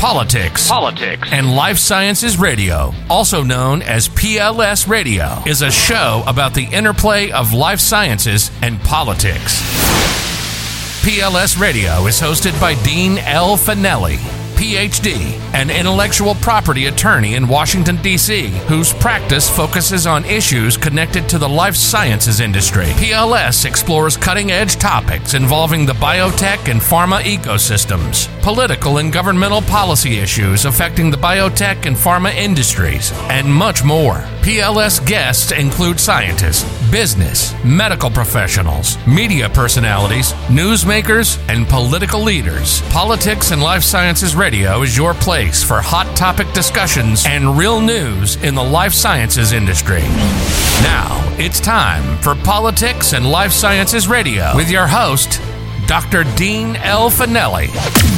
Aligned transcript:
Politics, 0.00 0.66
Politics, 0.66 1.28
and 1.30 1.54
Life 1.54 1.76
Sciences 1.76 2.38
Radio, 2.38 2.94
also 3.10 3.42
known 3.42 3.82
as 3.82 4.08
PLS 4.08 4.88
Radio, 4.88 5.42
is 5.46 5.60
a 5.60 5.70
show 5.70 6.24
about 6.26 6.54
the 6.54 6.64
interplay 6.64 7.30
of 7.30 7.52
life 7.52 7.80
sciences 7.80 8.50
and 8.62 8.80
politics. 8.80 9.60
PLS 11.02 11.60
Radio 11.60 12.06
is 12.06 12.18
hosted 12.18 12.58
by 12.58 12.82
Dean 12.82 13.18
L. 13.18 13.58
Fanelli. 13.58 14.39
PhD, 14.60 15.40
an 15.54 15.70
intellectual 15.70 16.34
property 16.34 16.84
attorney 16.84 17.34
in 17.34 17.48
Washington, 17.48 17.96
D.C., 18.02 18.48
whose 18.68 18.92
practice 18.92 19.48
focuses 19.48 20.06
on 20.06 20.22
issues 20.26 20.76
connected 20.76 21.26
to 21.30 21.38
the 21.38 21.48
life 21.48 21.74
sciences 21.74 22.40
industry. 22.40 22.84
PLS 22.84 23.64
explores 23.64 24.18
cutting 24.18 24.50
edge 24.50 24.76
topics 24.76 25.32
involving 25.32 25.86
the 25.86 25.94
biotech 25.94 26.70
and 26.70 26.78
pharma 26.78 27.22
ecosystems, 27.22 28.28
political 28.42 28.98
and 28.98 29.10
governmental 29.10 29.62
policy 29.62 30.18
issues 30.18 30.66
affecting 30.66 31.10
the 31.10 31.16
biotech 31.16 31.86
and 31.86 31.96
pharma 31.96 32.30
industries, 32.34 33.12
and 33.30 33.50
much 33.50 33.82
more. 33.82 34.16
PLS 34.42 35.04
guests 35.06 35.52
include 35.52 35.98
scientists, 35.98 36.64
business, 36.90 37.54
medical 37.64 38.10
professionals, 38.10 38.96
media 39.06 39.48
personalities, 39.48 40.32
newsmakers, 40.48 41.38
and 41.48 41.66
political 41.68 42.20
leaders. 42.20 42.82
Politics 42.90 43.52
and 43.52 43.62
Life 43.62 43.82
Sciences 43.82 44.34
Radio 44.34 44.82
is 44.82 44.96
your 44.96 45.14
place 45.14 45.62
for 45.62 45.80
hot 45.80 46.14
topic 46.16 46.52
discussions 46.52 47.24
and 47.26 47.56
real 47.56 47.80
news 47.80 48.36
in 48.42 48.54
the 48.54 48.62
life 48.62 48.92
sciences 48.92 49.52
industry. 49.52 50.02
Now, 50.82 51.18
it's 51.38 51.60
time 51.60 52.18
for 52.18 52.34
Politics 52.34 53.12
and 53.12 53.30
Life 53.30 53.52
Sciences 53.52 54.08
Radio 54.08 54.54
with 54.56 54.70
your 54.70 54.86
host, 54.86 55.40
Dr. 55.86 56.24
Dean 56.36 56.76
L. 56.76 57.10
Fanelli. 57.10 58.09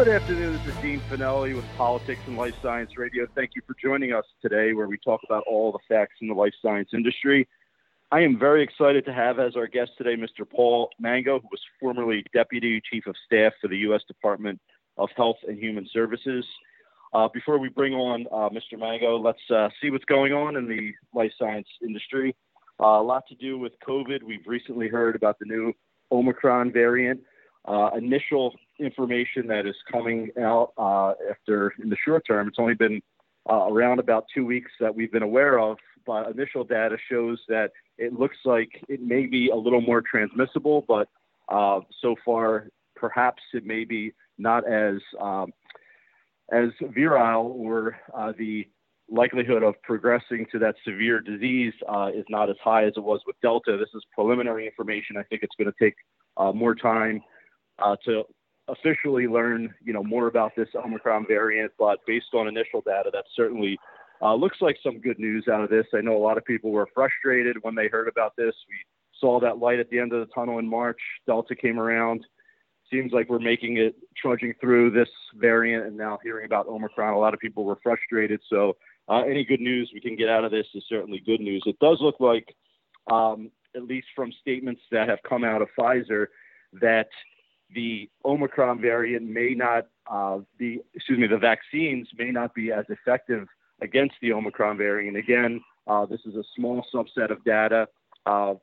Good 0.00 0.08
afternoon. 0.08 0.58
This 0.64 0.74
is 0.74 0.80
Dean 0.80 1.00
Fanelli 1.10 1.54
with 1.54 1.66
Politics 1.76 2.22
and 2.26 2.34
Life 2.34 2.54
Science 2.62 2.96
Radio. 2.96 3.26
Thank 3.34 3.50
you 3.54 3.60
for 3.66 3.76
joining 3.78 4.14
us 4.14 4.24
today, 4.40 4.72
where 4.72 4.88
we 4.88 4.96
talk 4.96 5.20
about 5.24 5.44
all 5.46 5.72
the 5.72 5.78
facts 5.90 6.14
in 6.22 6.28
the 6.28 6.32
life 6.32 6.54
science 6.62 6.88
industry. 6.94 7.46
I 8.10 8.20
am 8.20 8.38
very 8.38 8.62
excited 8.62 9.04
to 9.04 9.12
have 9.12 9.38
as 9.38 9.56
our 9.56 9.66
guest 9.66 9.90
today 9.98 10.16
Mr. 10.16 10.48
Paul 10.48 10.88
Mango, 10.98 11.38
who 11.40 11.48
was 11.50 11.60
formerly 11.78 12.24
Deputy 12.32 12.80
Chief 12.90 13.06
of 13.06 13.14
Staff 13.26 13.52
for 13.60 13.68
the 13.68 13.76
U.S. 13.76 14.00
Department 14.08 14.58
of 14.96 15.10
Health 15.18 15.36
and 15.46 15.58
Human 15.58 15.86
Services. 15.92 16.46
Uh, 17.12 17.28
before 17.34 17.58
we 17.58 17.68
bring 17.68 17.92
on 17.92 18.26
uh, 18.32 18.48
Mr. 18.48 18.78
Mango, 18.78 19.18
let's 19.18 19.50
uh, 19.54 19.68
see 19.82 19.90
what's 19.90 20.06
going 20.06 20.32
on 20.32 20.56
in 20.56 20.66
the 20.66 20.92
life 21.12 21.32
science 21.38 21.68
industry. 21.86 22.34
Uh, 22.82 22.86
a 22.86 23.02
lot 23.02 23.24
to 23.28 23.34
do 23.34 23.58
with 23.58 23.72
COVID. 23.86 24.22
We've 24.22 24.46
recently 24.46 24.88
heard 24.88 25.14
about 25.14 25.38
the 25.38 25.44
new 25.44 25.74
Omicron 26.10 26.72
variant. 26.72 27.20
Uh, 27.66 27.90
initial 27.94 28.54
information 28.80 29.46
that 29.48 29.66
is 29.66 29.76
coming 29.90 30.30
out 30.40 30.72
uh, 30.78 31.12
after 31.30 31.74
in 31.82 31.90
the 31.90 31.96
short 32.04 32.24
term. 32.26 32.48
It's 32.48 32.58
only 32.58 32.74
been 32.74 33.00
uh, 33.48 33.66
around 33.70 33.98
about 33.98 34.24
two 34.34 34.44
weeks 34.44 34.70
that 34.80 34.94
we've 34.94 35.12
been 35.12 35.22
aware 35.22 35.58
of, 35.58 35.78
but 36.06 36.30
initial 36.30 36.64
data 36.64 36.96
shows 37.10 37.38
that 37.48 37.70
it 37.98 38.12
looks 38.12 38.36
like 38.44 38.68
it 38.88 39.00
may 39.00 39.26
be 39.26 39.50
a 39.50 39.56
little 39.56 39.80
more 39.80 40.02
transmissible, 40.02 40.84
but 40.88 41.08
uh, 41.48 41.80
so 42.00 42.14
far 42.24 42.68
perhaps 42.96 43.42
it 43.54 43.64
may 43.64 43.84
be 43.84 44.12
not 44.38 44.66
as 44.70 44.96
um, 45.20 45.52
as 46.52 46.70
virile 46.94 47.54
or 47.58 47.98
uh, 48.14 48.32
the 48.38 48.66
likelihood 49.08 49.62
of 49.62 49.74
progressing 49.82 50.46
to 50.52 50.58
that 50.58 50.74
severe 50.84 51.20
disease 51.20 51.72
uh, 51.88 52.10
is 52.14 52.24
not 52.28 52.48
as 52.48 52.56
high 52.62 52.84
as 52.84 52.92
it 52.96 53.02
was 53.02 53.20
with 53.26 53.36
Delta. 53.42 53.76
This 53.76 53.88
is 53.94 54.02
preliminary 54.14 54.66
information. 54.66 55.16
I 55.16 55.22
think 55.24 55.42
it's 55.42 55.54
going 55.58 55.70
to 55.70 55.84
take 55.84 55.94
more 56.54 56.74
time 56.74 57.20
to 58.04 58.24
officially 58.70 59.26
learn, 59.26 59.74
you 59.82 59.92
know, 59.92 60.02
more 60.02 60.26
about 60.26 60.52
this 60.56 60.68
Omicron 60.74 61.26
variant, 61.26 61.72
but 61.78 61.98
based 62.06 62.34
on 62.34 62.48
initial 62.48 62.80
data, 62.80 63.10
that 63.12 63.24
certainly 63.34 63.78
uh, 64.22 64.34
looks 64.34 64.58
like 64.60 64.76
some 64.82 65.00
good 65.00 65.18
news 65.18 65.46
out 65.48 65.62
of 65.62 65.70
this. 65.70 65.86
I 65.94 66.00
know 66.00 66.16
a 66.16 66.18
lot 66.18 66.38
of 66.38 66.44
people 66.44 66.70
were 66.70 66.88
frustrated 66.94 67.56
when 67.62 67.74
they 67.74 67.88
heard 67.88 68.08
about 68.08 68.36
this. 68.36 68.54
We 68.68 68.76
saw 69.18 69.40
that 69.40 69.58
light 69.58 69.78
at 69.78 69.90
the 69.90 69.98
end 69.98 70.12
of 70.12 70.26
the 70.26 70.32
tunnel 70.34 70.58
in 70.58 70.68
March. 70.68 71.00
Delta 71.26 71.54
came 71.54 71.78
around. 71.78 72.26
Seems 72.90 73.12
like 73.12 73.28
we're 73.28 73.38
making 73.38 73.76
it 73.76 73.94
trudging 74.16 74.54
through 74.60 74.90
this 74.90 75.08
variant, 75.36 75.86
and 75.86 75.96
now 75.96 76.18
hearing 76.22 76.44
about 76.44 76.66
Omicron, 76.66 77.14
a 77.14 77.18
lot 77.18 77.34
of 77.34 77.40
people 77.40 77.64
were 77.64 77.78
frustrated. 77.82 78.40
So, 78.48 78.76
uh, 79.08 79.22
any 79.22 79.44
good 79.44 79.60
news 79.60 79.90
we 79.94 80.00
can 80.00 80.16
get 80.16 80.28
out 80.28 80.44
of 80.44 80.50
this 80.50 80.66
is 80.74 80.84
certainly 80.88 81.22
good 81.24 81.40
news. 81.40 81.62
It 81.66 81.78
does 81.78 81.98
look 82.00 82.16
like, 82.20 82.54
um, 83.10 83.50
at 83.76 83.84
least 83.84 84.08
from 84.14 84.32
statements 84.40 84.82
that 84.90 85.08
have 85.08 85.18
come 85.28 85.44
out 85.44 85.62
of 85.62 85.68
Pfizer, 85.78 86.26
that 86.80 87.08
the 87.74 88.08
Omicron 88.24 88.80
variant 88.80 89.28
may 89.28 89.54
not 89.54 89.86
uh, 90.10 90.38
be, 90.58 90.80
excuse 90.94 91.18
me, 91.18 91.26
the 91.26 91.38
vaccines 91.38 92.08
may 92.18 92.30
not 92.30 92.54
be 92.54 92.72
as 92.72 92.84
effective 92.88 93.46
against 93.80 94.14
the 94.20 94.32
Omicron 94.32 94.76
variant. 94.76 95.16
Again, 95.16 95.60
uh, 95.86 96.06
this 96.06 96.20
is 96.26 96.34
a 96.34 96.44
small 96.56 96.84
subset 96.92 97.30
of 97.30 97.42
data. 97.44 97.88
Uh, 98.26 98.54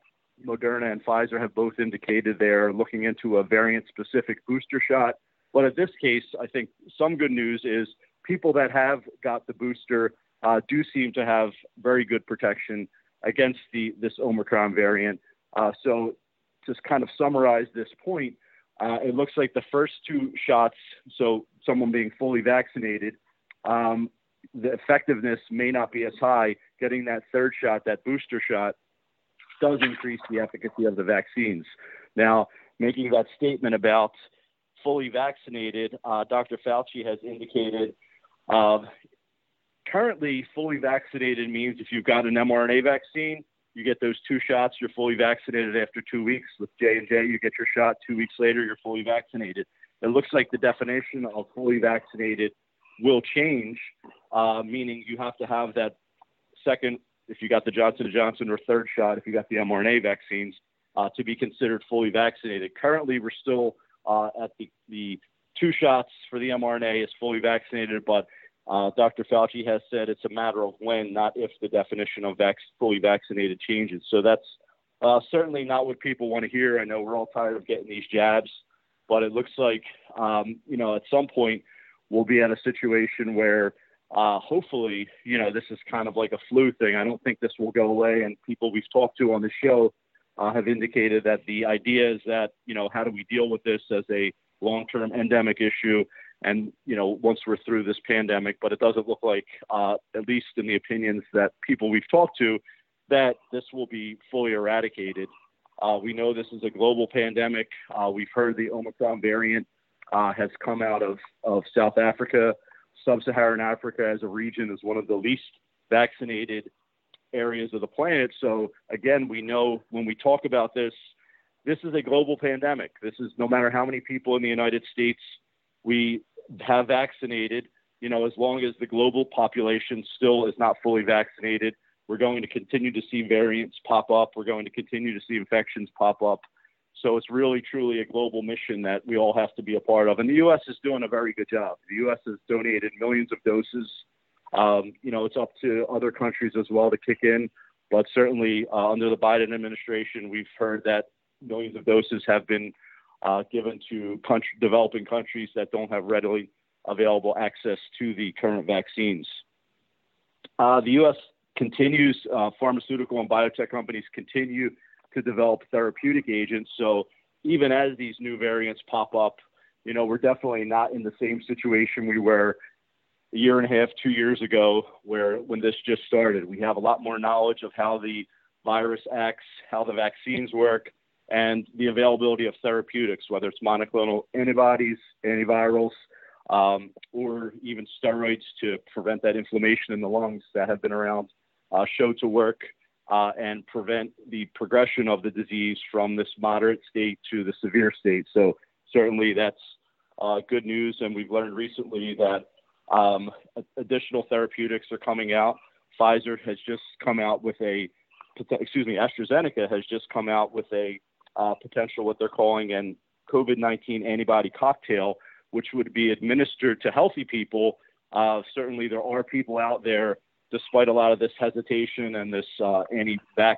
Moderna 0.46 0.92
and 0.92 1.04
Pfizer 1.04 1.40
have 1.40 1.54
both 1.54 1.74
indicated 1.78 2.38
they're 2.38 2.72
looking 2.72 3.04
into 3.04 3.38
a 3.38 3.42
variant 3.42 3.86
specific 3.88 4.38
booster 4.46 4.80
shot. 4.86 5.16
But 5.52 5.64
in 5.64 5.72
this 5.76 5.90
case, 6.00 6.24
I 6.40 6.46
think 6.46 6.68
some 6.96 7.16
good 7.16 7.30
news 7.30 7.62
is 7.64 7.88
people 8.24 8.52
that 8.52 8.70
have 8.70 9.00
got 9.24 9.46
the 9.46 9.54
booster 9.54 10.12
uh, 10.42 10.60
do 10.68 10.84
seem 10.94 11.12
to 11.14 11.24
have 11.24 11.50
very 11.82 12.04
good 12.04 12.24
protection 12.26 12.86
against 13.24 13.58
the 13.72 13.94
this 14.00 14.12
Omicron 14.20 14.74
variant. 14.74 15.20
Uh, 15.56 15.72
so, 15.82 16.14
just 16.66 16.82
kind 16.82 17.02
of 17.02 17.08
summarize 17.16 17.66
this 17.74 17.88
point, 18.04 18.34
uh, 18.80 18.98
it 19.02 19.14
looks 19.14 19.32
like 19.36 19.52
the 19.54 19.62
first 19.72 19.94
two 20.06 20.32
shots, 20.46 20.76
so 21.16 21.46
someone 21.66 21.90
being 21.90 22.10
fully 22.18 22.40
vaccinated, 22.40 23.14
um, 23.64 24.10
the 24.54 24.72
effectiveness 24.72 25.40
may 25.50 25.70
not 25.70 25.90
be 25.90 26.04
as 26.04 26.12
high. 26.20 26.56
Getting 26.80 27.04
that 27.06 27.22
third 27.32 27.52
shot, 27.60 27.82
that 27.86 28.04
booster 28.04 28.40
shot, 28.48 28.76
does 29.60 29.80
increase 29.82 30.20
the 30.30 30.38
efficacy 30.38 30.84
of 30.84 30.96
the 30.96 31.02
vaccines. 31.02 31.64
Now, 32.14 32.48
making 32.78 33.10
that 33.10 33.26
statement 33.36 33.74
about 33.74 34.12
fully 34.84 35.08
vaccinated, 35.08 35.98
uh, 36.04 36.24
Dr. 36.24 36.56
Fauci 36.64 37.04
has 37.04 37.18
indicated 37.24 37.94
uh, 38.48 38.78
currently 39.90 40.46
fully 40.54 40.76
vaccinated 40.76 41.50
means 41.50 41.78
if 41.80 41.88
you've 41.90 42.04
got 42.04 42.26
an 42.26 42.34
mRNA 42.34 42.84
vaccine, 42.84 43.44
you 43.78 43.84
get 43.84 44.00
those 44.00 44.16
two 44.26 44.40
shots, 44.46 44.76
you're 44.80 44.90
fully 44.90 45.14
vaccinated 45.14 45.76
after 45.76 46.02
two 46.10 46.24
weeks. 46.24 46.48
With 46.58 46.70
J 46.80 46.98
and 46.98 47.08
J, 47.08 47.24
you 47.26 47.38
get 47.38 47.52
your 47.56 47.68
shot 47.76 47.96
two 48.04 48.16
weeks 48.16 48.34
later, 48.38 48.64
you're 48.64 48.76
fully 48.82 49.02
vaccinated. 49.02 49.66
It 50.02 50.08
looks 50.08 50.28
like 50.32 50.50
the 50.50 50.58
definition 50.58 51.26
of 51.34 51.46
fully 51.54 51.78
vaccinated 51.78 52.52
will 53.00 53.20
change, 53.20 53.78
uh, 54.32 54.62
meaning 54.64 55.04
you 55.06 55.16
have 55.18 55.36
to 55.36 55.46
have 55.46 55.74
that 55.74 55.96
second, 56.64 56.98
if 57.28 57.40
you 57.40 57.48
got 57.48 57.64
the 57.64 57.70
Johnson 57.70 58.10
& 58.12 58.12
Johnson, 58.12 58.50
or 58.50 58.58
third 58.66 58.88
shot 58.96 59.16
if 59.16 59.26
you 59.26 59.32
got 59.32 59.48
the 59.48 59.56
mRNA 59.56 60.02
vaccines, 60.02 60.56
uh, 60.96 61.08
to 61.16 61.22
be 61.22 61.36
considered 61.36 61.82
fully 61.88 62.10
vaccinated. 62.10 62.72
Currently, 62.74 63.20
we're 63.20 63.30
still 63.30 63.76
uh, 64.06 64.30
at 64.42 64.50
the, 64.58 64.68
the 64.88 65.20
two 65.58 65.72
shots 65.72 66.10
for 66.28 66.40
the 66.40 66.48
mRNA 66.48 67.04
is 67.04 67.10
fully 67.20 67.38
vaccinated, 67.38 68.04
but 68.04 68.26
uh, 68.68 68.90
Dr. 68.96 69.24
Fauci 69.24 69.66
has 69.66 69.80
said 69.90 70.08
it's 70.08 70.24
a 70.24 70.32
matter 70.32 70.62
of 70.62 70.74
when, 70.78 71.12
not 71.12 71.32
if, 71.36 71.50
the 71.62 71.68
definition 71.68 72.24
of 72.24 72.36
vac- 72.36 72.56
fully 72.78 72.98
vaccinated 72.98 73.58
changes. 73.60 74.02
So 74.10 74.20
that's 74.20 74.42
uh, 75.00 75.20
certainly 75.30 75.64
not 75.64 75.86
what 75.86 76.00
people 76.00 76.28
want 76.28 76.44
to 76.44 76.50
hear. 76.50 76.78
I 76.78 76.84
know 76.84 77.00
we're 77.00 77.16
all 77.16 77.30
tired 77.32 77.56
of 77.56 77.66
getting 77.66 77.88
these 77.88 78.04
jabs, 78.12 78.50
but 79.08 79.22
it 79.22 79.32
looks 79.32 79.52
like, 79.56 79.82
um, 80.18 80.60
you 80.66 80.76
know, 80.76 80.96
at 80.96 81.02
some 81.10 81.28
point 81.28 81.62
we'll 82.10 82.24
be 82.24 82.42
at 82.42 82.50
a 82.50 82.56
situation 82.62 83.34
where 83.34 83.74
uh, 84.14 84.38
hopefully, 84.38 85.06
you 85.24 85.38
know, 85.38 85.52
this 85.52 85.64
is 85.70 85.78
kind 85.90 86.08
of 86.08 86.16
like 86.16 86.32
a 86.32 86.38
flu 86.48 86.72
thing. 86.72 86.96
I 86.96 87.04
don't 87.04 87.22
think 87.22 87.40
this 87.40 87.52
will 87.58 87.72
go 87.72 87.88
away. 87.88 88.22
And 88.22 88.36
people 88.46 88.72
we've 88.72 88.90
talked 88.92 89.18
to 89.18 89.32
on 89.34 89.42
the 89.42 89.50
show 89.62 89.92
uh, 90.38 90.52
have 90.52 90.68
indicated 90.68 91.24
that 91.24 91.40
the 91.46 91.64
idea 91.64 92.14
is 92.14 92.20
that, 92.26 92.50
you 92.66 92.74
know, 92.74 92.88
how 92.92 93.04
do 93.04 93.10
we 93.10 93.24
deal 93.30 93.48
with 93.48 93.62
this 93.64 93.82
as 93.90 94.04
a 94.10 94.32
long 94.60 94.86
term 94.86 95.12
endemic 95.12 95.58
issue? 95.60 96.04
And 96.42 96.72
you 96.86 96.96
know 96.96 97.18
once 97.22 97.40
we're 97.46 97.56
through 97.64 97.82
this 97.82 97.96
pandemic 98.06 98.56
but 98.60 98.72
it 98.72 98.78
doesn't 98.78 99.08
look 99.08 99.20
like 99.22 99.46
uh, 99.70 99.94
at 100.14 100.26
least 100.28 100.46
in 100.56 100.66
the 100.66 100.76
opinions 100.76 101.22
that 101.32 101.52
people 101.66 101.90
we've 101.90 102.08
talked 102.10 102.36
to 102.38 102.58
that 103.08 103.36
this 103.52 103.64
will 103.72 103.86
be 103.86 104.18
fully 104.30 104.52
eradicated. 104.52 105.28
Uh, 105.80 105.98
we 106.02 106.12
know 106.12 106.34
this 106.34 106.46
is 106.52 106.62
a 106.62 106.70
global 106.70 107.06
pandemic. 107.06 107.68
Uh, 107.94 108.10
we've 108.10 108.28
heard 108.34 108.56
the 108.56 108.70
omicron 108.70 109.20
variant 109.20 109.66
uh, 110.12 110.32
has 110.32 110.50
come 110.62 110.82
out 110.82 111.02
of, 111.02 111.18
of 111.44 111.62
south 111.74 111.98
africa. 111.98 112.54
Sub-saharan 113.04 113.60
africa 113.60 114.08
as 114.14 114.22
a 114.22 114.26
region 114.26 114.70
is 114.72 114.80
one 114.82 114.96
of 114.96 115.06
the 115.06 115.14
least 115.14 115.42
vaccinated 115.90 116.70
areas 117.32 117.70
of 117.72 117.80
the 117.80 117.86
planet. 117.86 118.30
So 118.40 118.70
again 118.90 119.28
we 119.28 119.42
know 119.42 119.82
when 119.90 120.04
we 120.04 120.14
talk 120.14 120.44
about 120.44 120.74
this 120.74 120.92
this 121.64 121.78
is 121.84 121.92
a 121.92 122.00
global 122.00 122.38
pandemic. 122.38 122.92
This 123.02 123.14
is 123.18 123.30
no 123.36 123.46
matter 123.46 123.68
how 123.68 123.84
many 123.84 124.00
people 124.00 124.36
in 124.36 124.42
the 124.42 124.48
united 124.48 124.84
states 124.92 125.20
we 125.88 126.20
have 126.60 126.86
vaccinated, 126.86 127.66
you 128.02 128.10
know, 128.10 128.26
as 128.26 128.34
long 128.36 128.62
as 128.62 128.74
the 128.78 128.86
global 128.86 129.24
population 129.24 130.04
still 130.16 130.44
is 130.46 130.52
not 130.58 130.76
fully 130.82 131.02
vaccinated, 131.02 131.74
We're 132.08 132.18
going 132.18 132.42
to 132.42 132.48
continue 132.48 132.92
to 132.92 133.02
see 133.10 133.22
variants 133.22 133.76
pop 133.86 134.10
up. 134.10 134.32
We're 134.36 134.44
going 134.44 134.66
to 134.66 134.70
continue 134.70 135.12
to 135.18 135.24
see 135.26 135.36
infections 135.36 135.88
pop 135.98 136.20
up. 136.22 136.40
So 137.02 137.16
it's 137.16 137.30
really, 137.30 137.62
truly 137.62 138.00
a 138.00 138.04
global 138.04 138.42
mission 138.42 138.82
that 138.82 139.00
we 139.06 139.16
all 139.16 139.34
have 139.42 139.54
to 139.56 139.62
be 139.62 139.76
a 139.76 139.80
part 139.80 140.08
of. 140.08 140.18
And 140.18 140.28
the 140.28 140.40
U.S. 140.44 140.60
is 140.68 140.76
doing 140.82 141.04
a 141.04 141.08
very 141.08 141.32
good 141.32 141.48
job. 141.50 141.78
The 141.88 141.96
U.S. 142.04 142.18
has 142.26 142.36
donated 142.48 142.92
millions 143.00 143.30
of 143.32 143.38
doses. 143.44 143.88
Um, 144.52 144.92
you 145.02 145.10
know, 145.10 145.24
it's 145.24 145.36
up 145.44 145.52
to 145.62 145.86
other 145.96 146.10
countries 146.10 146.52
as 146.58 146.66
well 146.70 146.90
to 146.90 146.98
kick 146.98 147.20
in. 147.22 147.48
But 147.90 148.04
certainly 148.12 148.66
uh, 148.70 148.90
under 148.90 149.08
the 149.08 149.16
Biden 149.16 149.54
administration, 149.54 150.28
we've 150.28 150.52
heard 150.58 150.82
that 150.84 151.06
millions 151.40 151.76
of 151.76 151.84
doses 151.86 152.22
have 152.26 152.46
been 152.46 152.72
uh, 153.22 153.42
given 153.50 153.80
to 153.90 154.20
country, 154.26 154.50
developing 154.60 155.04
countries 155.04 155.48
that 155.54 155.70
don't 155.70 155.90
have 155.90 156.04
readily 156.04 156.50
available 156.86 157.34
access 157.38 157.78
to 157.98 158.14
the 158.14 158.32
current 158.40 158.66
vaccines. 158.66 159.26
Uh, 160.58 160.80
the 160.80 160.92
U.S. 160.92 161.16
continues, 161.56 162.18
uh, 162.34 162.50
pharmaceutical 162.58 163.20
and 163.20 163.28
biotech 163.28 163.70
companies 163.70 164.04
continue 164.14 164.70
to 165.14 165.22
develop 165.22 165.62
therapeutic 165.70 166.28
agents. 166.28 166.70
So 166.76 167.04
even 167.44 167.72
as 167.72 167.96
these 167.96 168.14
new 168.20 168.36
variants 168.36 168.80
pop 168.88 169.14
up, 169.14 169.36
you 169.84 169.94
know, 169.94 170.04
we're 170.04 170.18
definitely 170.18 170.64
not 170.64 170.92
in 170.92 171.02
the 171.02 171.12
same 171.20 171.40
situation 171.46 172.06
we 172.06 172.18
were 172.18 172.56
a 173.34 173.38
year 173.38 173.58
and 173.58 173.70
a 173.70 173.74
half, 173.74 173.88
two 174.02 174.10
years 174.10 174.40
ago, 174.42 174.82
where 175.02 175.36
when 175.36 175.60
this 175.60 175.74
just 175.86 176.02
started. 176.06 176.44
We 176.44 176.60
have 176.60 176.76
a 176.76 176.80
lot 176.80 177.02
more 177.02 177.18
knowledge 177.18 177.62
of 177.62 177.72
how 177.74 177.98
the 177.98 178.26
virus 178.64 179.00
acts, 179.14 179.44
how 179.70 179.84
the 179.84 179.92
vaccines 179.92 180.52
work, 180.52 180.92
and 181.30 181.66
the 181.76 181.86
availability 181.86 182.46
of 182.46 182.54
therapeutics, 182.62 183.26
whether 183.28 183.48
it's 183.48 183.58
monoclonal 183.62 184.22
antibodies, 184.34 184.98
antivirals, 185.24 185.90
um, 186.50 186.90
or 187.12 187.52
even 187.62 187.86
steroids 188.02 188.42
to 188.60 188.78
prevent 188.92 189.20
that 189.22 189.36
inflammation 189.36 189.92
in 189.92 190.00
the 190.00 190.08
lungs 190.08 190.42
that 190.54 190.68
have 190.68 190.80
been 190.80 190.92
around, 190.92 191.28
uh, 191.72 191.84
show 191.98 192.12
to 192.14 192.26
work 192.26 192.62
uh, 193.10 193.32
and 193.38 193.66
prevent 193.66 194.10
the 194.30 194.46
progression 194.54 195.08
of 195.08 195.22
the 195.22 195.30
disease 195.30 195.78
from 195.90 196.16
this 196.16 196.28
moderate 196.38 196.80
state 196.88 197.18
to 197.30 197.44
the 197.44 197.52
severe 197.62 197.92
state. 197.98 198.26
So 198.32 198.56
certainly 198.92 199.34
that's 199.34 199.60
uh, 200.20 200.40
good 200.48 200.64
news, 200.64 200.96
and 201.00 201.14
we've 201.14 201.30
learned 201.30 201.54
recently 201.54 202.16
that 202.18 202.46
um, 202.94 203.30
additional 203.76 204.24
therapeutics 204.28 204.86
are 204.90 204.98
coming 204.98 205.32
out. 205.32 205.56
Pfizer 206.00 206.38
has 206.44 206.56
just 206.66 206.82
come 207.04 207.20
out 207.20 207.42
with 207.42 207.56
a, 207.60 207.88
excuse 208.50 208.86
me, 208.86 208.96
AstraZeneca 208.96 209.70
has 209.70 209.84
just 209.86 210.08
come 210.10 210.28
out 210.28 210.54
with 210.54 210.66
a 210.72 210.98
uh, 211.38 211.54
potential 211.54 212.04
what 212.04 212.18
they're 212.18 212.28
calling 212.28 212.72
an 212.72 212.96
COVID-19 213.32 214.06
antibody 214.06 214.50
cocktail, 214.50 215.14
which 215.50 215.68
would 215.74 215.92
be 215.92 216.10
administered 216.10 216.80
to 216.82 216.90
healthy 216.90 217.24
people. 217.24 217.78
Uh, 218.12 218.42
certainly, 218.54 218.88
there 218.88 219.02
are 219.02 219.22
people 219.22 219.58
out 219.58 219.84
there, 219.84 220.18
despite 220.50 220.88
a 220.88 220.92
lot 220.92 221.12
of 221.12 221.18
this 221.18 221.32
hesitation 221.38 222.16
and 222.16 222.32
this 222.32 222.46
uh, 222.62 222.82
anti-vax 222.94 223.56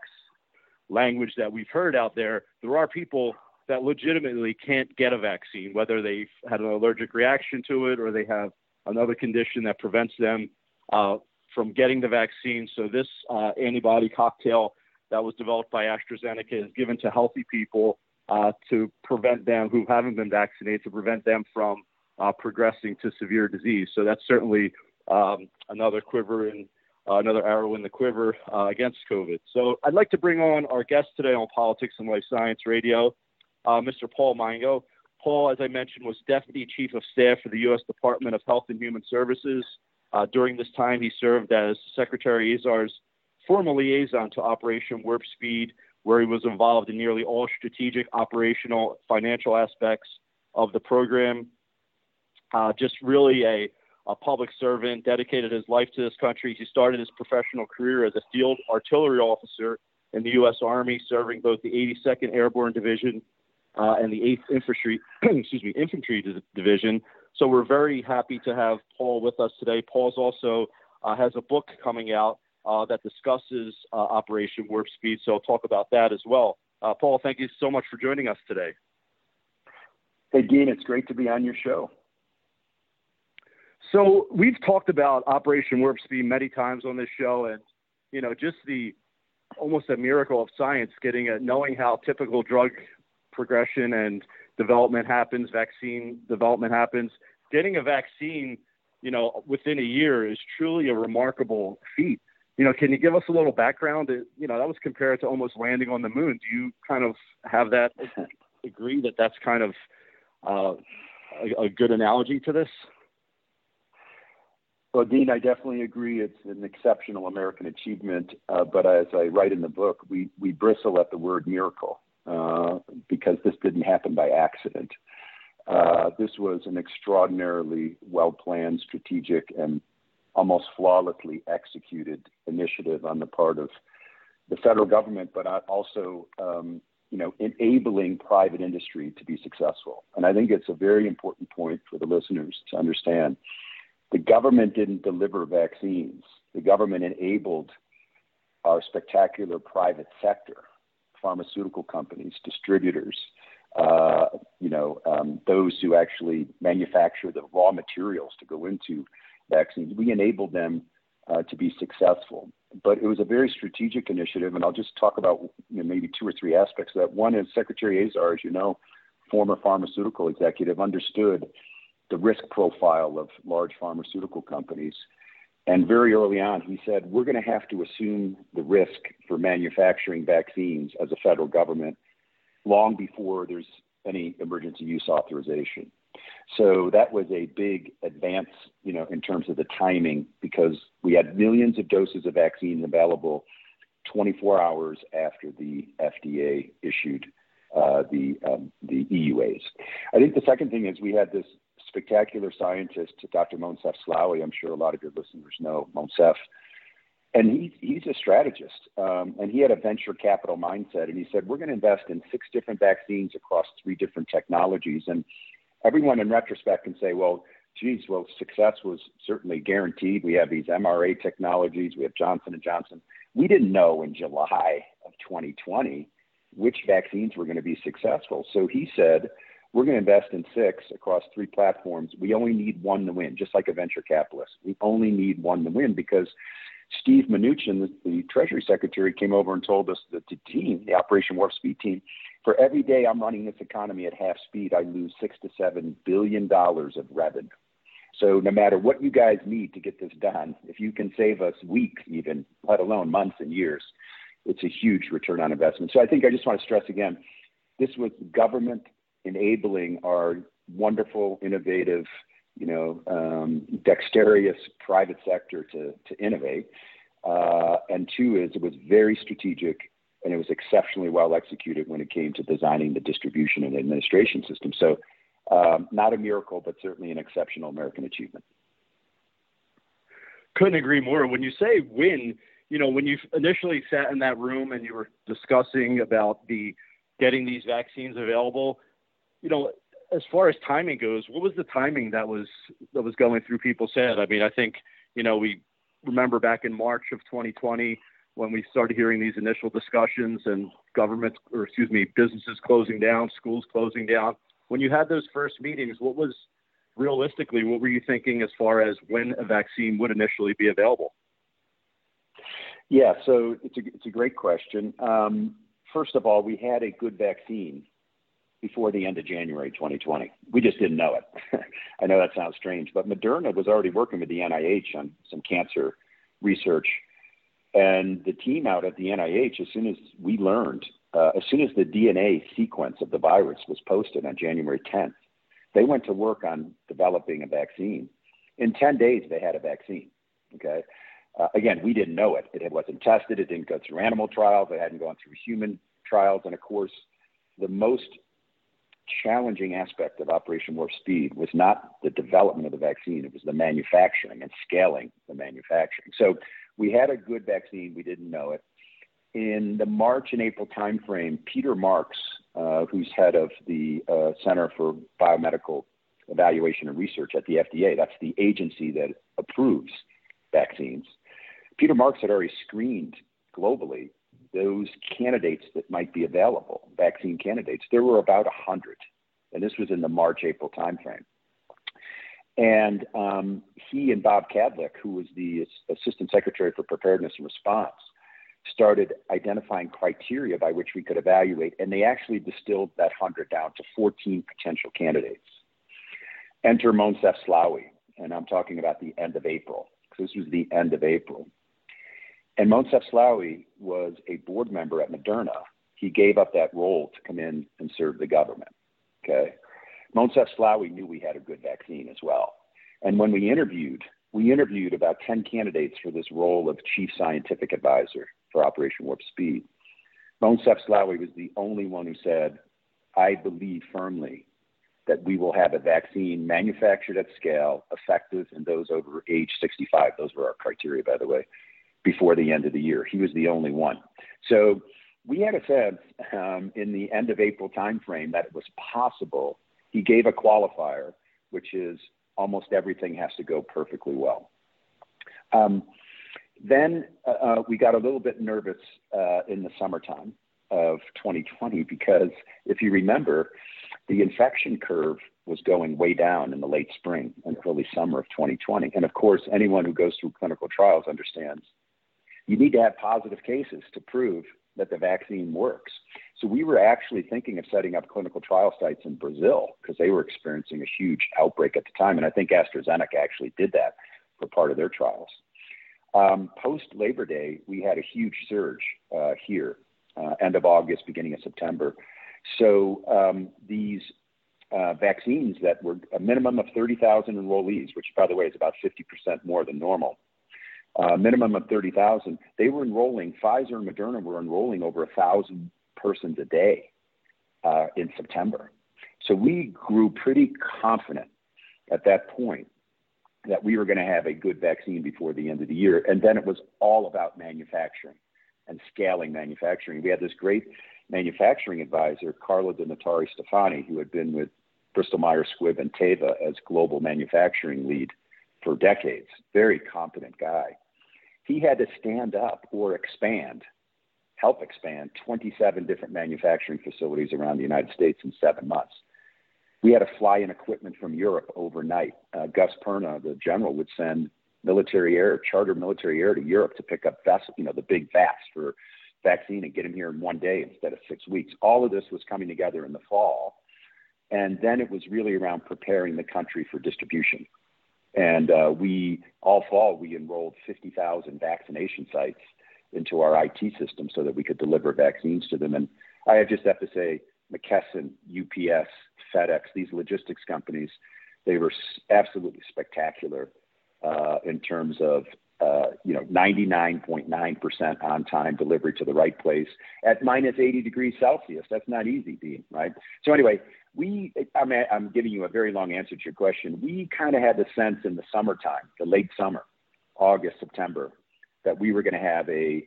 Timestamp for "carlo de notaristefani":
512.44-513.86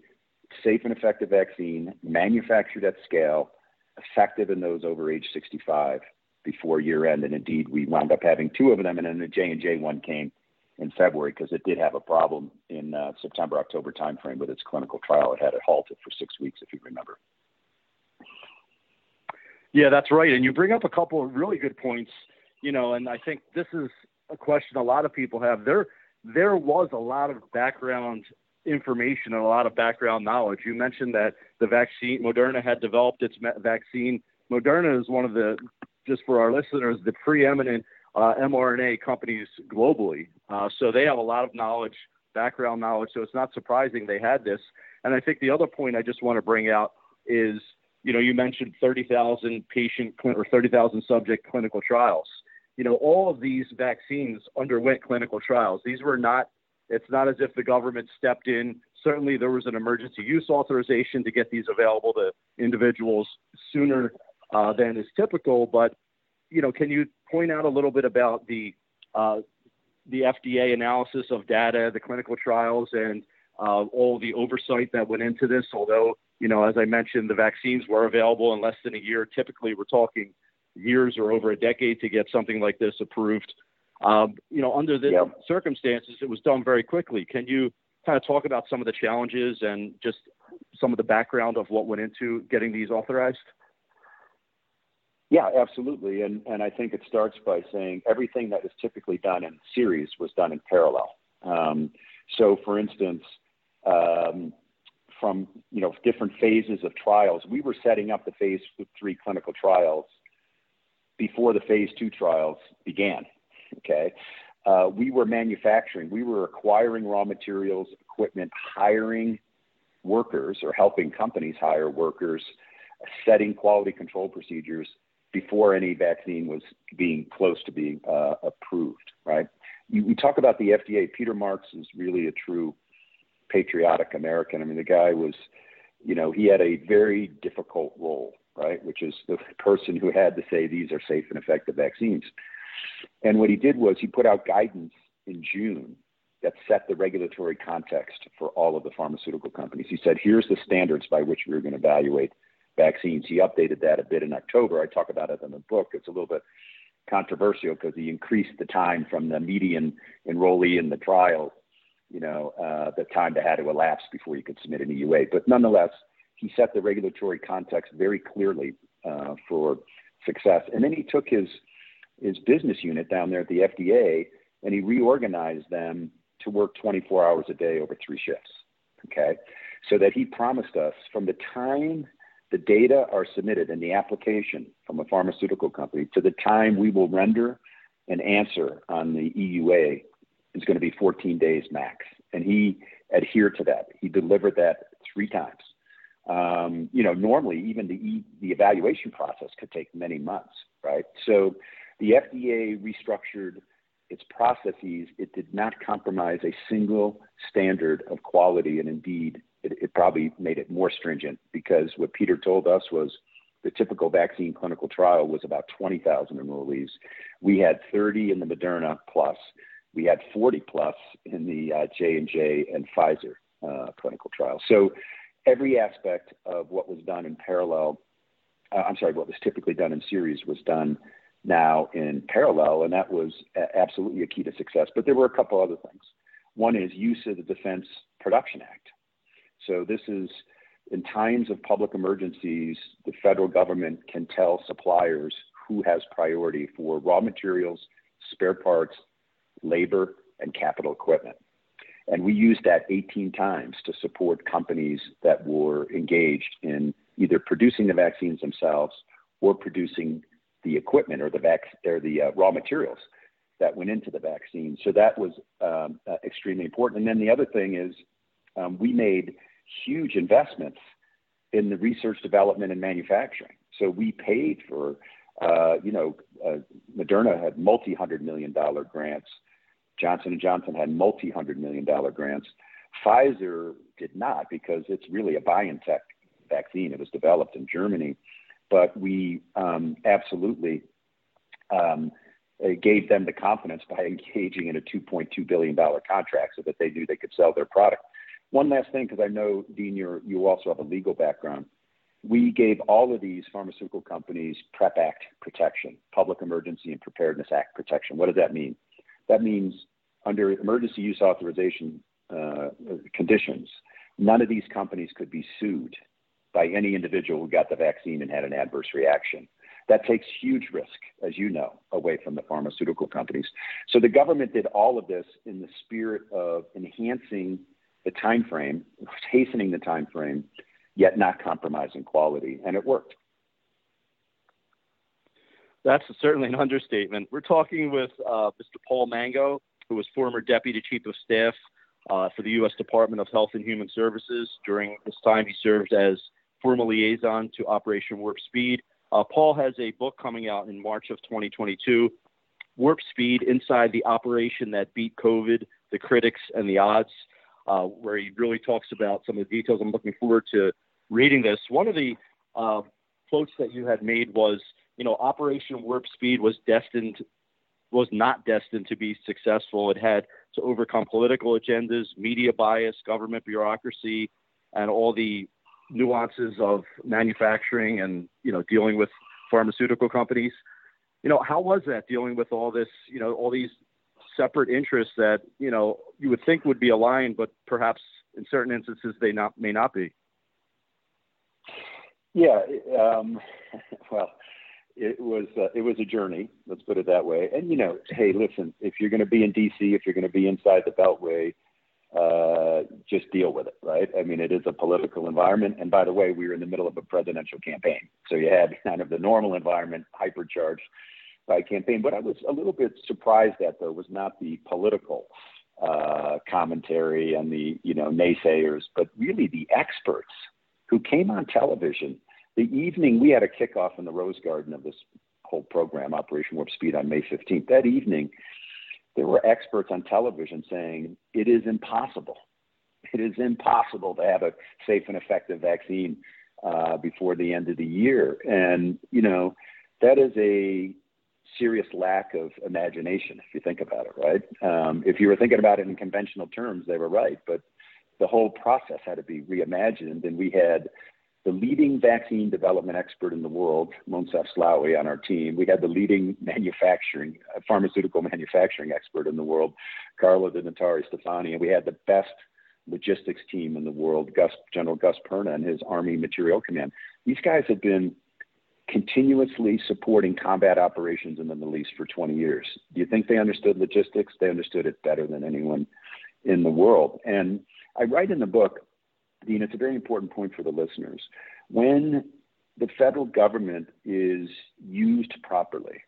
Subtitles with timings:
[0.63, 3.51] safe and effective vaccine manufactured at scale,
[3.98, 6.00] effective in those over age 65
[6.44, 7.24] before year end.
[7.24, 9.77] And indeed, we wound up having two of them, and then the J and J
[9.77, 10.32] one came
[10.80, 14.62] in February because it did have a problem in uh, September October timeframe with its
[14.65, 15.34] clinical trial.
[15.34, 17.20] It had it halted for six weeks, if you remember.
[19.72, 20.32] Yeah, that's right.
[20.32, 22.12] And you bring up a couple of really good points.
[22.62, 23.89] You know, and I think this is
[24.32, 25.65] a question a lot of people have.
[25.65, 25.88] There,
[26.24, 28.25] there was a lot of background
[28.65, 30.60] information and a lot of background knowledge.
[30.65, 34.22] You mentioned that the vaccine, Moderna had developed its vaccine.
[34.51, 35.58] Moderna is one of the,
[36.08, 37.84] just for our listeners, the preeminent
[38.15, 40.27] uh, mRNA companies globally.
[40.50, 41.96] Uh, so they have a lot of knowledge,
[42.34, 43.10] background knowledge.
[43.13, 44.60] So it's not surprising they had this.
[45.03, 46.93] And I think the other point I just want to bring out
[47.25, 47.60] is,
[48.03, 52.27] you know, you mentioned 30,000 patient or 30,000 subject clinical trials.
[52.78, 55.82] You know, all of these vaccines underwent clinical trials.
[55.86, 56.49] These were not,
[56.89, 58.78] it's not as if the government stepped in.
[59.04, 63.28] Certainly there was an emergency use authorization to get these available to individuals
[63.71, 64.13] sooner
[64.54, 65.95] uh, than is typical, but
[66.54, 68.76] you know, can you point out a little bit about the
[69.16, 69.39] uh,
[70.10, 73.24] the FDA analysis of data, the clinical trials, and
[73.60, 75.66] uh, all the oversight that went into this?
[75.74, 79.26] Although, you know, as I mentioned, the vaccines were available in less than a year.
[79.26, 80.32] Typically, we're talking
[80.76, 83.52] years or over a decade to get something like this approved.
[84.04, 85.32] Um, you know, under the yep.
[85.48, 87.26] circumstances, it was done very quickly.
[87.26, 87.72] Can you
[88.06, 90.18] kind of talk about some of the challenges and just
[90.80, 93.38] some of the background of what went into getting these authorized?
[95.34, 96.22] Yeah, absolutely.
[96.22, 100.08] And, and I think it starts by saying everything that is typically done in series
[100.19, 101.15] was done in parallel.
[101.41, 101.89] Um,
[102.38, 103.24] so, for instance,
[103.84, 104.54] um,
[105.19, 108.60] from you know different phases of trials, we were setting up the phase
[109.00, 110.06] three clinical trials
[111.17, 113.26] before the phase two trials began.
[113.80, 114.13] Okay,
[114.67, 119.39] uh, we were manufacturing, we were acquiring raw materials, equipment, hiring
[120.04, 122.43] workers, or helping companies hire workers,
[123.26, 124.88] setting quality control procedures
[125.34, 126.62] before any vaccine was
[126.96, 129.48] being close to being uh, approved, right?
[129.89, 131.12] You, we talk about the FDA.
[131.12, 132.74] Peter Marks is really a true
[133.50, 134.62] patriotic American.
[134.62, 135.34] I mean, the guy was,
[136.06, 138.84] you know, he had a very difficult role, right?
[138.86, 142.24] Which is the person who had to say these are safe and effective vaccines.
[143.24, 144.93] And what he did was he put out guidance
[145.28, 145.96] in June
[146.43, 149.88] that set the regulatory context for all of the pharmaceutical companies.
[149.89, 152.34] He said, here's the standards by which we're going to evaluate
[152.77, 153.25] vaccines.
[153.27, 154.81] He updated that a bit in October.
[154.81, 155.89] I talk about it in the book.
[155.93, 156.43] It's a little bit
[157.09, 159.93] controversial because he increased the time from the median
[160.27, 161.53] enrollee in the trial,
[162.09, 165.27] you know, uh, the time that had to elapse before you could submit an EUA.
[165.31, 165.89] But nonetheless,
[166.36, 168.73] he set the regulatory context very clearly
[169.05, 169.77] uh, for
[170.25, 170.62] success.
[170.73, 171.47] And then he took his
[172.21, 174.27] his business unit down there at the FDA
[174.62, 178.49] and he reorganized them to work 24 hours a day over three shifts.
[179.05, 179.38] Okay,
[179.89, 182.07] so that he promised us from the time
[182.54, 186.92] the data are submitted in the application from a pharmaceutical company to the time we
[186.92, 187.60] will render
[188.10, 190.04] an answer on the EUA
[190.54, 192.06] is going to be 14 days max.
[192.32, 192.78] And he
[193.12, 193.88] adhered to that.
[194.00, 195.63] He delivered that three times.
[196.30, 201.06] Um, you know, normally even the, the evaluation process could take many months, right?
[201.26, 201.56] So
[202.00, 203.62] the FDA restructured
[204.12, 205.08] its processes.
[205.18, 210.58] It did not compromise a single standard of quality, and indeed, it, it probably made
[210.58, 213.12] it more stringent because what Peter told us was
[213.63, 216.89] the typical vaccine clinical trial was about 20,000 enrollees.
[217.41, 219.38] We had 30 in the Moderna plus,
[219.93, 220.95] We had 40 plus
[221.26, 223.36] in the uh, J and J and Pfizer
[223.67, 224.62] uh, clinical trials.
[224.67, 224.91] So
[225.45, 228.02] every aspect of what was done in parallel,
[228.76, 230.97] uh, I'm sorry, what was typically done in series was done
[231.45, 233.34] now in parallel, and that was
[233.76, 234.88] absolutely a key to success.
[234.95, 236.02] But there were a couple other things.
[236.56, 237.86] One is use of the Defense
[238.19, 238.89] Production Act.
[239.67, 240.30] So this is
[240.91, 245.34] in times of public emergencies, the federal government can tell suppliers
[245.67, 247.80] who has priority for raw materials,
[248.32, 248.95] spare parts,
[249.62, 251.38] labor, and capital equipment.
[252.08, 257.88] And we used that 18 times to support companies that were engaged in either producing
[257.88, 258.93] the vaccines themselves
[259.39, 260.21] or producing
[260.63, 262.97] the equipment or the vac- or the uh, raw materials
[263.60, 264.78] that went into the vaccine.
[264.84, 266.99] So that was um, uh, extremely important.
[266.99, 267.95] And then the other thing is
[268.58, 269.36] um, we made
[269.86, 270.78] huge investments
[271.52, 273.54] in the research, development, and manufacturing.
[273.80, 274.97] So we paid for,
[275.41, 276.58] uh, you know, uh,
[276.97, 279.28] Moderna had multi-hundred million dollar grants.
[279.99, 282.47] Johnson Johnson had multi-hundred million dollar grants.
[283.06, 285.99] Pfizer did not because it's really a BioNTech
[286.49, 286.93] vaccine.
[286.93, 288.15] It was developed in Germany,
[288.69, 290.84] but we um, absolutely
[291.71, 292.12] um,
[292.82, 297.06] gave them the confidence by engaging in a $2.2 billion contract so that they knew
[297.08, 298.04] they could sell their product.
[298.54, 301.66] One last thing, because I know, Dean, you also have a legal background.
[302.22, 307.74] We gave all of these pharmaceutical companies PrEP Act protection, Public Emergency and Preparedness Act
[307.74, 308.16] protection.
[308.16, 308.76] What does that mean?
[309.28, 309.74] That means
[310.28, 312.70] under emergency use authorization uh,
[313.16, 313.68] conditions,
[314.20, 315.96] none of these companies could be sued
[316.54, 319.48] by any individual who got the vaccine and had an adverse reaction.
[319.89, 320.88] That takes huge risk,
[321.26, 323.48] as you know, away from the pharmaceutical companies.
[323.89, 327.58] So the government did all of this in the spirit of enhancing
[328.06, 328.84] the time frame,
[329.32, 330.44] hastening the time frame,
[330.96, 333.16] yet not compromising quality, and it worked.
[335.86, 337.28] That's certainly an understatement.
[337.32, 338.78] We're talking with uh, Mr.
[338.88, 341.54] Paul Mango, who was former Deputy Chief of Staff
[342.10, 342.72] uh, for the U.S.
[342.78, 344.50] Department of Health and Human Services.
[344.66, 346.18] During this time, he served as
[346.62, 348.82] former liaison to Operation Warp Speed
[349.13, 352.12] uh, Paul has a book coming out in March of 2022,
[352.78, 357.12] Warp Speed Inside the Operation That Beat COVID, the Critics and the Odds,
[357.67, 359.80] uh, where he really talks about some of the details.
[359.82, 360.71] I'm looking forward to
[361.10, 361.60] reading this.
[361.69, 362.15] One of the
[362.56, 362.82] uh,
[363.30, 364.60] quotes that you had made was,
[364.97, 367.17] you know, Operation Warp Speed was destined,
[367.91, 369.91] was not destined to be successful.
[369.91, 374.30] It had to overcome political agendas, media bias, government bureaucracy,
[374.73, 375.47] and all the
[375.89, 379.10] nuances of manufacturing and you know dealing with
[379.49, 380.52] pharmaceutical companies.
[381.21, 382.88] You know, how was that dealing with all this?
[383.08, 383.69] You know, all these
[384.38, 388.02] separate interests that you know you would think would be aligned, but perhaps
[388.38, 390.12] in certain instances they not may not be.
[392.34, 392.62] Yeah,
[393.00, 393.39] um,
[394.12, 394.32] well,
[394.96, 396.50] it was uh, it was a journey.
[396.67, 397.50] Let's put it that way.
[397.54, 400.24] And you know, hey, listen, if you're going to be in DC, if you're going
[400.24, 401.54] to be inside the Beltway,
[402.17, 404.10] uh, just deal with it, right?
[404.17, 405.78] I mean, it is a political environment.
[405.80, 408.08] And by the way, we were in the middle of a presidential campaign.
[408.30, 410.86] So you had kind of the normal environment hypercharged
[411.47, 412.01] by campaign.
[412.01, 415.27] What I was a little bit surprised at, though, was not the political
[415.82, 420.32] uh, commentary and the, you know, naysayers, but really the experts
[420.89, 422.17] who came on television.
[422.56, 424.95] The evening we had a kickoff in the Rose Garden of this
[425.43, 427.67] whole program, Operation Warp Speed, on May 15th.
[427.67, 428.29] That evening,
[429.15, 432.38] there were experts on television saying it is impossible.
[433.13, 434.53] It is impossible to have a
[434.88, 436.17] safe and effective vaccine
[436.63, 438.38] uh, before the end of the year.
[438.49, 439.56] And, you know,
[440.01, 440.93] that is a
[441.58, 444.42] serious lack of imagination, if you think about it, right?
[444.62, 447.39] Um, if you were thinking about it in conventional terms, they were right.
[447.46, 447.62] But
[448.20, 450.24] the whole process had to be reimagined.
[450.26, 450.89] And we had
[451.46, 455.56] the leading vaccine development expert in the world, Moncef Slaoui, on our team.
[455.56, 459.74] We had the leading manufacturing, uh, pharmaceutical manufacturing expert in the world,
[460.20, 462.30] Carlo De Notaristefani, and we had the best
[462.89, 466.92] logistics team in the world, Gus, General Gus Perna and his Army Materiel Command.
[467.26, 468.16] These guys have been
[468.89, 472.67] continuously supporting combat operations in the Middle East for 20 years.
[472.93, 474.34] Do you think they understood logistics?
[474.39, 475.88] They understood it better than anyone
[476.43, 477.19] in the world.
[477.26, 477.62] And
[477.98, 478.80] I write in the book
[479.46, 481.22] Dean, it's a very important point for the listeners.
[481.69, 482.26] When
[482.78, 484.50] the federal government is
[484.84, 486.02] used properly,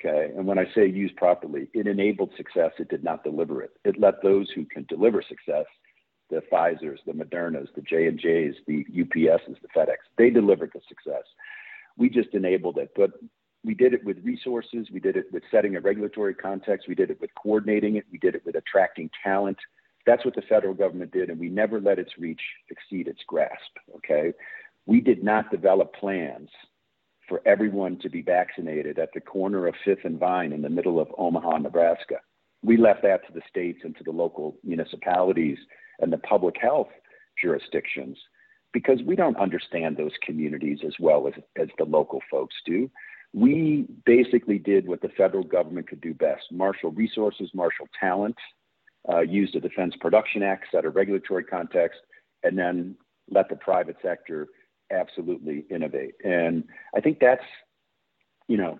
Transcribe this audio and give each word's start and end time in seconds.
okay, 0.00 0.32
and 0.36 0.46
when 0.46 0.58
I 0.58 0.66
say 0.74 0.86
used 0.86 1.16
properly, 1.16 1.68
it 1.74 1.86
enabled 1.86 2.30
success, 2.36 2.72
it 2.78 2.88
did 2.88 3.04
not 3.04 3.24
deliver 3.24 3.62
it. 3.62 3.72
It 3.84 3.98
let 3.98 4.22
those 4.22 4.48
who 4.54 4.64
can 4.66 4.84
deliver 4.88 5.22
success, 5.22 5.66
the 6.30 6.42
Pfizer's, 6.52 7.00
the 7.06 7.12
Moderna's, 7.12 7.68
the 7.74 7.82
J&J's, 7.82 8.56
the 8.66 8.84
UPS's, 9.00 9.56
the 9.62 9.68
FedEx, 9.76 9.96
they 10.18 10.30
delivered 10.30 10.70
the 10.74 10.80
success. 10.88 11.24
We 11.96 12.10
just 12.10 12.34
enabled 12.34 12.78
it. 12.78 12.90
But 12.94 13.12
we 13.64 13.74
did 13.74 13.94
it 13.94 14.04
with 14.04 14.18
resources, 14.22 14.88
we 14.92 15.00
did 15.00 15.16
it 15.16 15.26
with 15.32 15.42
setting 15.50 15.76
a 15.76 15.80
regulatory 15.80 16.34
context, 16.34 16.86
we 16.88 16.94
did 16.94 17.10
it 17.10 17.20
with 17.20 17.30
coordinating 17.34 17.96
it, 17.96 18.04
we 18.12 18.18
did 18.18 18.36
it 18.36 18.46
with 18.46 18.54
attracting 18.54 19.10
talent, 19.24 19.58
that's 20.06 20.24
what 20.24 20.36
the 20.36 20.42
federal 20.42 20.72
government 20.72 21.10
did, 21.10 21.28
and 21.28 21.38
we 21.38 21.48
never 21.48 21.80
let 21.80 21.98
its 21.98 22.12
reach 22.16 22.40
exceed 22.70 23.08
its 23.08 23.20
grasp. 23.26 23.76
Okay, 23.96 24.32
we 24.86 25.00
did 25.00 25.22
not 25.22 25.50
develop 25.50 25.94
plans 25.94 26.48
for 27.28 27.42
everyone 27.44 27.98
to 27.98 28.08
be 28.08 28.22
vaccinated 28.22 29.00
at 29.00 29.08
the 29.12 29.20
corner 29.20 29.66
of 29.66 29.74
Fifth 29.84 30.04
and 30.04 30.18
Vine 30.18 30.52
in 30.52 30.62
the 30.62 30.70
middle 30.70 31.00
of 31.00 31.08
Omaha, 31.18 31.58
Nebraska. 31.58 32.20
we 32.62 32.76
left 32.76 33.02
that 33.02 33.26
to 33.26 33.32
the 33.32 33.42
states 33.48 33.80
and 33.82 33.96
to 33.96 34.04
the 34.04 34.12
local 34.12 34.56
municipalities 34.62 35.58
and 35.98 36.12
the 36.12 36.18
public 36.18 36.54
health 36.60 36.88
jurisdictions 37.42 38.16
because 38.76 39.00
we 39.06 39.16
don't 39.16 39.38
understand 39.38 39.96
those 39.96 40.12
communities 40.20 40.80
as 40.86 40.92
well 41.00 41.26
as, 41.26 41.32
as 41.58 41.68
the 41.78 41.84
local 41.84 42.20
folks 42.30 42.54
do. 42.66 42.90
We 43.32 43.86
basically 44.04 44.58
did 44.58 44.86
what 44.86 45.00
the 45.00 45.08
federal 45.16 45.44
government 45.44 45.88
could 45.88 46.02
do 46.02 46.12
best 46.12 46.42
marshal 46.50 46.90
resources, 46.90 47.48
marshal 47.54 47.88
talent, 47.98 48.36
uh, 49.10 49.20
use 49.20 49.50
the 49.54 49.60
Defense 49.60 49.94
Production 49.98 50.42
Act, 50.42 50.66
set 50.70 50.84
a 50.84 50.90
regulatory 50.90 51.42
context, 51.42 52.00
and 52.42 52.58
then 52.58 52.96
let 53.30 53.48
the 53.48 53.56
private 53.56 53.96
sector 54.02 54.46
absolutely 54.92 55.64
innovate. 55.70 56.12
And 56.22 56.62
I 56.94 57.00
think 57.00 57.16
that's, 57.18 57.48
you 58.46 58.58
know, 58.58 58.78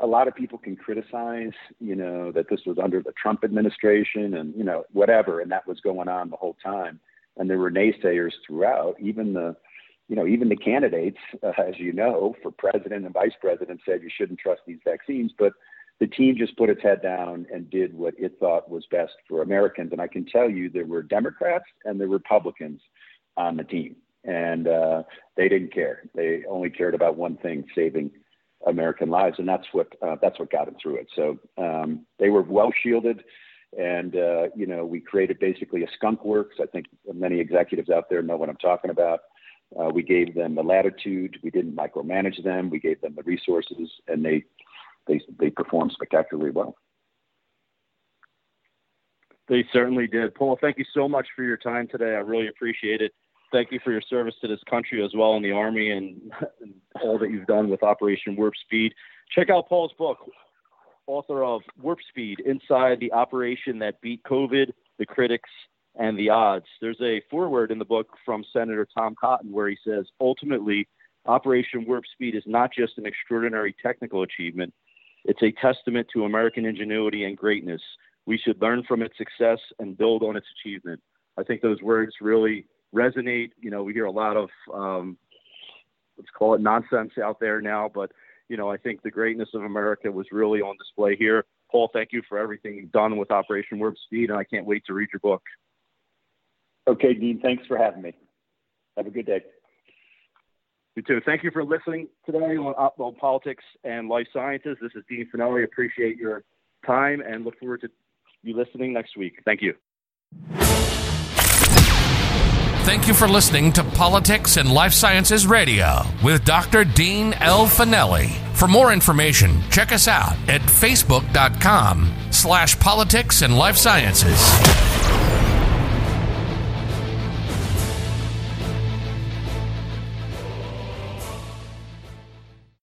a 0.00 0.06
lot 0.06 0.26
of 0.26 0.34
people 0.34 0.56
can 0.56 0.74
criticize, 0.74 1.52
you 1.80 1.96
know, 1.96 2.32
that 2.32 2.48
this 2.48 2.60
was 2.64 2.78
under 2.82 3.02
the 3.02 3.12
Trump 3.22 3.44
administration 3.44 4.32
and, 4.38 4.54
you 4.56 4.64
know, 4.64 4.84
whatever, 4.90 5.40
and 5.40 5.52
that 5.52 5.68
was 5.68 5.80
going 5.80 6.08
on 6.08 6.30
the 6.30 6.36
whole 6.36 6.56
time. 6.64 6.98
And 7.36 7.48
there 7.48 7.58
were 7.58 7.70
naysayers 7.70 8.32
throughout, 8.46 8.96
even 9.00 9.32
the, 9.32 9.56
you 10.08 10.16
know, 10.16 10.26
even 10.26 10.48
the 10.48 10.56
candidates, 10.56 11.18
uh, 11.42 11.52
as 11.58 11.78
you 11.78 11.92
know, 11.92 12.34
for 12.42 12.50
president 12.50 13.04
and 13.04 13.14
vice 13.14 13.32
president 13.40 13.80
said 13.86 14.02
you 14.02 14.10
shouldn't 14.14 14.38
trust 14.38 14.60
these 14.66 14.80
vaccines. 14.84 15.32
But 15.38 15.52
the 16.00 16.06
team 16.06 16.36
just 16.36 16.56
put 16.56 16.68
its 16.70 16.82
head 16.82 17.00
down 17.02 17.46
and 17.52 17.70
did 17.70 17.94
what 17.94 18.14
it 18.18 18.38
thought 18.38 18.70
was 18.70 18.84
best 18.90 19.12
for 19.28 19.42
Americans. 19.42 19.92
And 19.92 20.00
I 20.00 20.08
can 20.08 20.26
tell 20.26 20.50
you 20.50 20.68
there 20.68 20.84
were 20.84 21.02
Democrats 21.02 21.64
and 21.84 22.00
there 22.00 22.08
were 22.08 22.16
Republicans 22.16 22.80
on 23.36 23.56
the 23.56 23.64
team. 23.64 23.96
And 24.24 24.68
uh, 24.68 25.02
they 25.36 25.48
didn't 25.48 25.72
care. 25.72 26.02
They 26.14 26.44
only 26.48 26.70
cared 26.70 26.94
about 26.94 27.16
one 27.16 27.36
thing: 27.38 27.64
saving 27.74 28.12
American 28.66 29.10
lives, 29.10 29.38
and 29.38 29.48
that's 29.48 29.66
what 29.72 29.88
uh, 30.00 30.16
that's 30.22 30.38
what 30.38 30.50
got 30.50 30.66
them 30.66 30.76
through 30.80 30.96
it. 30.96 31.08
So 31.16 31.38
um, 31.58 32.06
they 32.18 32.30
were 32.30 32.42
well 32.42 32.72
shielded, 32.82 33.24
and 33.78 34.16
uh, 34.16 34.48
you 34.54 34.66
know 34.66 34.84
we 34.84 35.00
created 35.00 35.38
basically 35.38 35.82
a 35.82 35.88
skunk 35.96 36.24
works. 36.24 36.56
I 36.60 36.66
think 36.66 36.86
many 37.12 37.40
executives 37.40 37.90
out 37.90 38.10
there 38.10 38.22
know 38.22 38.36
what 38.36 38.48
I'm 38.48 38.56
talking 38.56 38.90
about. 38.90 39.20
Uh, 39.78 39.88
we 39.88 40.02
gave 40.02 40.34
them 40.34 40.54
the 40.54 40.62
latitude. 40.62 41.38
We 41.42 41.50
didn't 41.50 41.76
micromanage 41.76 42.42
them. 42.44 42.68
We 42.70 42.78
gave 42.78 43.00
them 43.00 43.14
the 43.16 43.22
resources, 43.22 43.90
and 44.08 44.24
they 44.24 44.44
they 45.06 45.20
they 45.38 45.50
performed 45.50 45.92
spectacularly 45.92 46.50
well. 46.50 46.76
They 49.48 49.64
certainly 49.72 50.06
did. 50.06 50.34
Paul, 50.34 50.58
thank 50.60 50.78
you 50.78 50.84
so 50.94 51.08
much 51.08 51.26
for 51.34 51.42
your 51.42 51.56
time 51.56 51.88
today. 51.88 52.14
I 52.14 52.20
really 52.20 52.48
appreciate 52.48 53.00
it. 53.00 53.12
Thank 53.50 53.70
you 53.70 53.80
for 53.84 53.92
your 53.92 54.00
service 54.08 54.34
to 54.40 54.48
this 54.48 54.60
country 54.70 55.04
as 55.04 55.10
well 55.14 55.34
in 55.34 55.42
the 55.42 55.52
Army 55.52 55.90
and, 55.90 56.32
and 56.60 56.72
all 57.02 57.18
that 57.18 57.30
you've 57.30 57.46
done 57.46 57.68
with 57.68 57.82
Operation 57.82 58.34
Warp 58.34 58.54
Speed. 58.64 58.94
Check 59.34 59.50
out 59.50 59.68
Paul's 59.68 59.92
book, 59.98 60.18
author 61.06 61.44
of 61.44 61.62
Warp 61.80 61.98
Speed 62.08 62.40
Inside 62.40 63.00
the 63.00 63.12
Operation 63.12 63.78
That 63.78 64.00
Beat 64.00 64.22
COVID, 64.24 64.72
the 64.98 65.06
Critics, 65.06 65.50
and 65.96 66.18
the 66.18 66.30
Odds. 66.30 66.66
There's 66.80 67.00
a 67.02 67.22
foreword 67.30 67.70
in 67.70 67.78
the 67.78 67.84
book 67.84 68.08
from 68.24 68.44
Senator 68.52 68.86
Tom 68.96 69.14
Cotton 69.20 69.52
where 69.52 69.68
he 69.68 69.76
says 69.86 70.06
ultimately, 70.20 70.88
Operation 71.26 71.84
Warp 71.86 72.04
Speed 72.12 72.34
is 72.34 72.42
not 72.46 72.70
just 72.76 72.98
an 72.98 73.06
extraordinary 73.06 73.74
technical 73.82 74.22
achievement, 74.22 74.72
it's 75.24 75.42
a 75.42 75.52
testament 75.52 76.08
to 76.12 76.24
American 76.24 76.64
ingenuity 76.64 77.24
and 77.24 77.36
greatness. 77.36 77.80
We 78.26 78.38
should 78.38 78.60
learn 78.60 78.82
from 78.86 79.02
its 79.02 79.16
success 79.16 79.58
and 79.78 79.96
build 79.96 80.22
on 80.22 80.36
its 80.36 80.46
achievement. 80.58 81.00
I 81.38 81.42
think 81.42 81.62
those 81.62 81.80
words 81.80 82.12
really 82.20 82.66
resonate. 82.94 83.50
You 83.60 83.70
know, 83.70 83.82
we 83.82 83.92
hear 83.92 84.06
a 84.06 84.10
lot 84.10 84.36
of 84.36 84.48
um, 84.72 85.16
let's 86.16 86.30
call 86.30 86.54
it 86.54 86.60
nonsense 86.60 87.12
out 87.22 87.40
there 87.40 87.60
now, 87.60 87.90
but 87.92 88.12
you 88.48 88.56
know, 88.56 88.70
I 88.70 88.76
think 88.76 89.02
the 89.02 89.10
greatness 89.10 89.48
of 89.54 89.62
America 89.62 90.10
was 90.10 90.26
really 90.32 90.60
on 90.60 90.76
display 90.78 91.16
here. 91.16 91.44
Paul, 91.70 91.90
thank 91.92 92.10
you 92.12 92.22
for 92.28 92.38
everything 92.38 92.74
you've 92.74 92.92
done 92.92 93.16
with 93.16 93.30
Operation 93.30 93.78
Warp 93.78 93.94
Speed, 94.04 94.30
and 94.30 94.38
I 94.38 94.44
can't 94.44 94.66
wait 94.66 94.84
to 94.86 94.92
read 94.92 95.08
your 95.12 95.20
book. 95.20 95.42
Okay, 96.88 97.14
Dean, 97.14 97.40
thanks 97.40 97.66
for 97.66 97.78
having 97.78 98.02
me. 98.02 98.12
Have 98.96 99.06
a 99.06 99.10
good 99.10 99.26
day. 99.26 99.42
You 100.96 101.02
too. 101.02 101.20
Thank 101.24 101.42
you 101.42 101.50
for 101.50 101.64
listening 101.64 102.08
today 102.26 102.56
on, 102.56 102.74
on 102.98 103.14
Politics 103.14 103.64
and 103.82 104.08
Life 104.08 104.26
Sciences. 104.32 104.76
This 104.82 104.92
is 104.94 105.02
Dean 105.08 105.26
Fanelli. 105.34 105.64
Appreciate 105.64 106.18
your 106.18 106.44
time 106.86 107.22
and 107.26 107.44
look 107.44 107.58
forward 107.58 107.80
to 107.80 107.88
you 108.42 108.54
listening 108.56 108.92
next 108.92 109.16
week. 109.16 109.40
Thank 109.46 109.62
you. 109.62 109.74
Thank 112.84 113.06
you 113.06 113.14
for 113.14 113.28
listening 113.28 113.72
to 113.74 113.84
Politics 113.84 114.56
and 114.56 114.70
Life 114.72 114.92
Sciences 114.92 115.46
Radio 115.46 116.02
with 116.22 116.44
Dr. 116.44 116.84
Dean 116.84 117.32
L. 117.34 117.66
Fanelli. 117.66 118.30
For 118.54 118.66
more 118.66 118.92
information, 118.92 119.62
check 119.70 119.92
us 119.92 120.08
out 120.08 120.36
at 120.48 120.60
facebook.com 120.62 122.12
slash 122.30 122.78
politics 122.80 123.42
and 123.42 123.56
life 123.56 123.76
sciences. 123.76 124.91